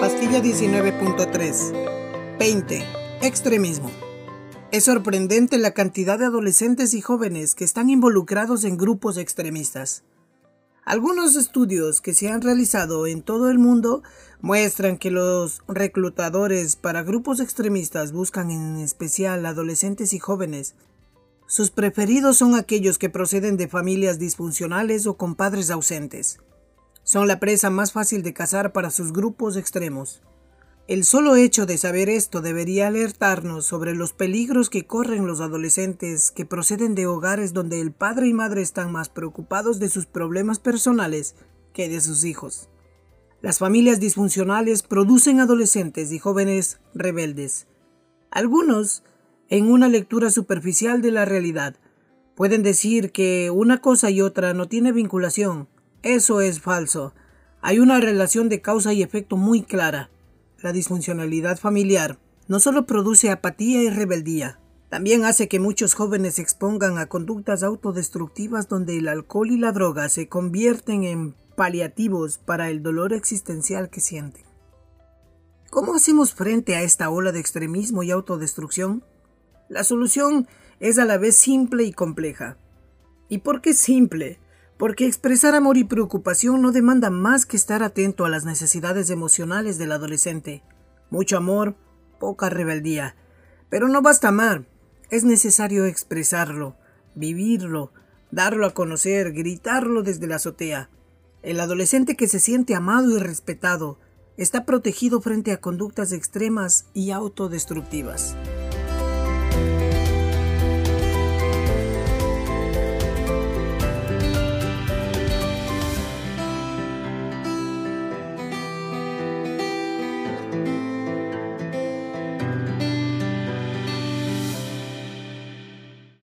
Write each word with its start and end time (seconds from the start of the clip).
Pastilla 0.00 0.40
19.3 0.42 2.38
20. 2.38 2.82
Extremismo. 3.20 3.90
Es 4.72 4.84
sorprendente 4.84 5.58
la 5.58 5.72
cantidad 5.72 6.18
de 6.18 6.24
adolescentes 6.24 6.94
y 6.94 7.02
jóvenes 7.02 7.54
que 7.54 7.64
están 7.64 7.90
involucrados 7.90 8.64
en 8.64 8.78
grupos 8.78 9.18
extremistas. 9.18 10.04
Algunos 10.86 11.36
estudios 11.36 12.00
que 12.00 12.14
se 12.14 12.30
han 12.30 12.40
realizado 12.40 13.06
en 13.06 13.20
todo 13.20 13.50
el 13.50 13.58
mundo 13.58 14.02
muestran 14.40 14.96
que 14.96 15.10
los 15.10 15.60
reclutadores 15.68 16.76
para 16.76 17.02
grupos 17.02 17.38
extremistas 17.38 18.12
buscan 18.12 18.50
en 18.50 18.78
especial 18.78 19.44
adolescentes 19.44 20.14
y 20.14 20.18
jóvenes. 20.18 20.76
Sus 21.46 21.70
preferidos 21.70 22.38
son 22.38 22.54
aquellos 22.54 22.96
que 22.96 23.10
proceden 23.10 23.58
de 23.58 23.68
familias 23.68 24.18
disfuncionales 24.18 25.06
o 25.06 25.18
con 25.18 25.34
padres 25.34 25.70
ausentes. 25.70 26.38
Son 27.10 27.26
la 27.26 27.40
presa 27.40 27.70
más 27.70 27.90
fácil 27.90 28.22
de 28.22 28.32
cazar 28.32 28.72
para 28.72 28.92
sus 28.92 29.12
grupos 29.12 29.56
extremos. 29.56 30.22
El 30.86 31.02
solo 31.02 31.34
hecho 31.34 31.66
de 31.66 31.76
saber 31.76 32.08
esto 32.08 32.40
debería 32.40 32.86
alertarnos 32.86 33.66
sobre 33.66 33.96
los 33.96 34.12
peligros 34.12 34.70
que 34.70 34.86
corren 34.86 35.26
los 35.26 35.40
adolescentes 35.40 36.30
que 36.30 36.46
proceden 36.46 36.94
de 36.94 37.08
hogares 37.08 37.52
donde 37.52 37.80
el 37.80 37.90
padre 37.90 38.28
y 38.28 38.32
madre 38.32 38.62
están 38.62 38.92
más 38.92 39.08
preocupados 39.08 39.80
de 39.80 39.88
sus 39.88 40.06
problemas 40.06 40.60
personales 40.60 41.34
que 41.72 41.88
de 41.88 42.00
sus 42.00 42.22
hijos. 42.22 42.68
Las 43.42 43.58
familias 43.58 43.98
disfuncionales 43.98 44.84
producen 44.84 45.40
adolescentes 45.40 46.12
y 46.12 46.20
jóvenes 46.20 46.78
rebeldes. 46.94 47.66
Algunos, 48.30 49.02
en 49.48 49.68
una 49.68 49.88
lectura 49.88 50.30
superficial 50.30 51.02
de 51.02 51.10
la 51.10 51.24
realidad, 51.24 51.74
pueden 52.36 52.62
decir 52.62 53.10
que 53.10 53.50
una 53.50 53.80
cosa 53.80 54.10
y 54.10 54.20
otra 54.20 54.54
no 54.54 54.68
tiene 54.68 54.92
vinculación. 54.92 55.66
Eso 56.02 56.40
es 56.40 56.60
falso. 56.60 57.14
Hay 57.60 57.78
una 57.78 58.00
relación 58.00 58.48
de 58.48 58.60
causa 58.60 58.92
y 58.92 59.02
efecto 59.02 59.36
muy 59.36 59.62
clara. 59.62 60.10
La 60.62 60.72
disfuncionalidad 60.72 61.58
familiar 61.58 62.18
no 62.48 62.60
solo 62.60 62.86
produce 62.86 63.30
apatía 63.30 63.82
y 63.82 63.90
rebeldía, 63.90 64.60
también 64.90 65.24
hace 65.24 65.48
que 65.48 65.60
muchos 65.60 65.94
jóvenes 65.94 66.34
se 66.34 66.42
expongan 66.42 66.98
a 66.98 67.06
conductas 67.06 67.62
autodestructivas 67.62 68.68
donde 68.68 68.98
el 68.98 69.06
alcohol 69.06 69.52
y 69.52 69.56
la 69.56 69.70
droga 69.70 70.08
se 70.08 70.28
convierten 70.28 71.04
en 71.04 71.36
paliativos 71.54 72.38
para 72.38 72.70
el 72.70 72.82
dolor 72.82 73.12
existencial 73.12 73.88
que 73.88 74.00
sienten. 74.00 74.44
¿Cómo 75.70 75.94
hacemos 75.94 76.34
frente 76.34 76.74
a 76.74 76.82
esta 76.82 77.08
ola 77.08 77.30
de 77.30 77.38
extremismo 77.38 78.02
y 78.02 78.10
autodestrucción? 78.10 79.04
La 79.68 79.84
solución 79.84 80.48
es 80.80 80.98
a 80.98 81.04
la 81.04 81.18
vez 81.18 81.36
simple 81.36 81.84
y 81.84 81.92
compleja. 81.92 82.56
¿Y 83.28 83.38
por 83.38 83.60
qué 83.60 83.74
simple? 83.74 84.40
Porque 84.80 85.06
expresar 85.06 85.54
amor 85.54 85.76
y 85.76 85.84
preocupación 85.84 86.62
no 86.62 86.72
demanda 86.72 87.10
más 87.10 87.44
que 87.44 87.58
estar 87.58 87.82
atento 87.82 88.24
a 88.24 88.30
las 88.30 88.46
necesidades 88.46 89.10
emocionales 89.10 89.76
del 89.76 89.92
adolescente. 89.92 90.62
Mucho 91.10 91.36
amor, 91.36 91.76
poca 92.18 92.48
rebeldía. 92.48 93.14
Pero 93.68 93.88
no 93.88 94.00
basta 94.00 94.28
amar, 94.28 94.64
es 95.10 95.22
necesario 95.22 95.84
expresarlo, 95.84 96.78
vivirlo, 97.14 97.92
darlo 98.30 98.64
a 98.64 98.72
conocer, 98.72 99.32
gritarlo 99.32 100.02
desde 100.02 100.26
la 100.26 100.36
azotea. 100.36 100.88
El 101.42 101.60
adolescente 101.60 102.16
que 102.16 102.26
se 102.26 102.40
siente 102.40 102.74
amado 102.74 103.14
y 103.14 103.18
respetado 103.18 103.98
está 104.38 104.64
protegido 104.64 105.20
frente 105.20 105.52
a 105.52 105.60
conductas 105.60 106.10
extremas 106.10 106.86
y 106.94 107.10
autodestructivas. 107.10 108.34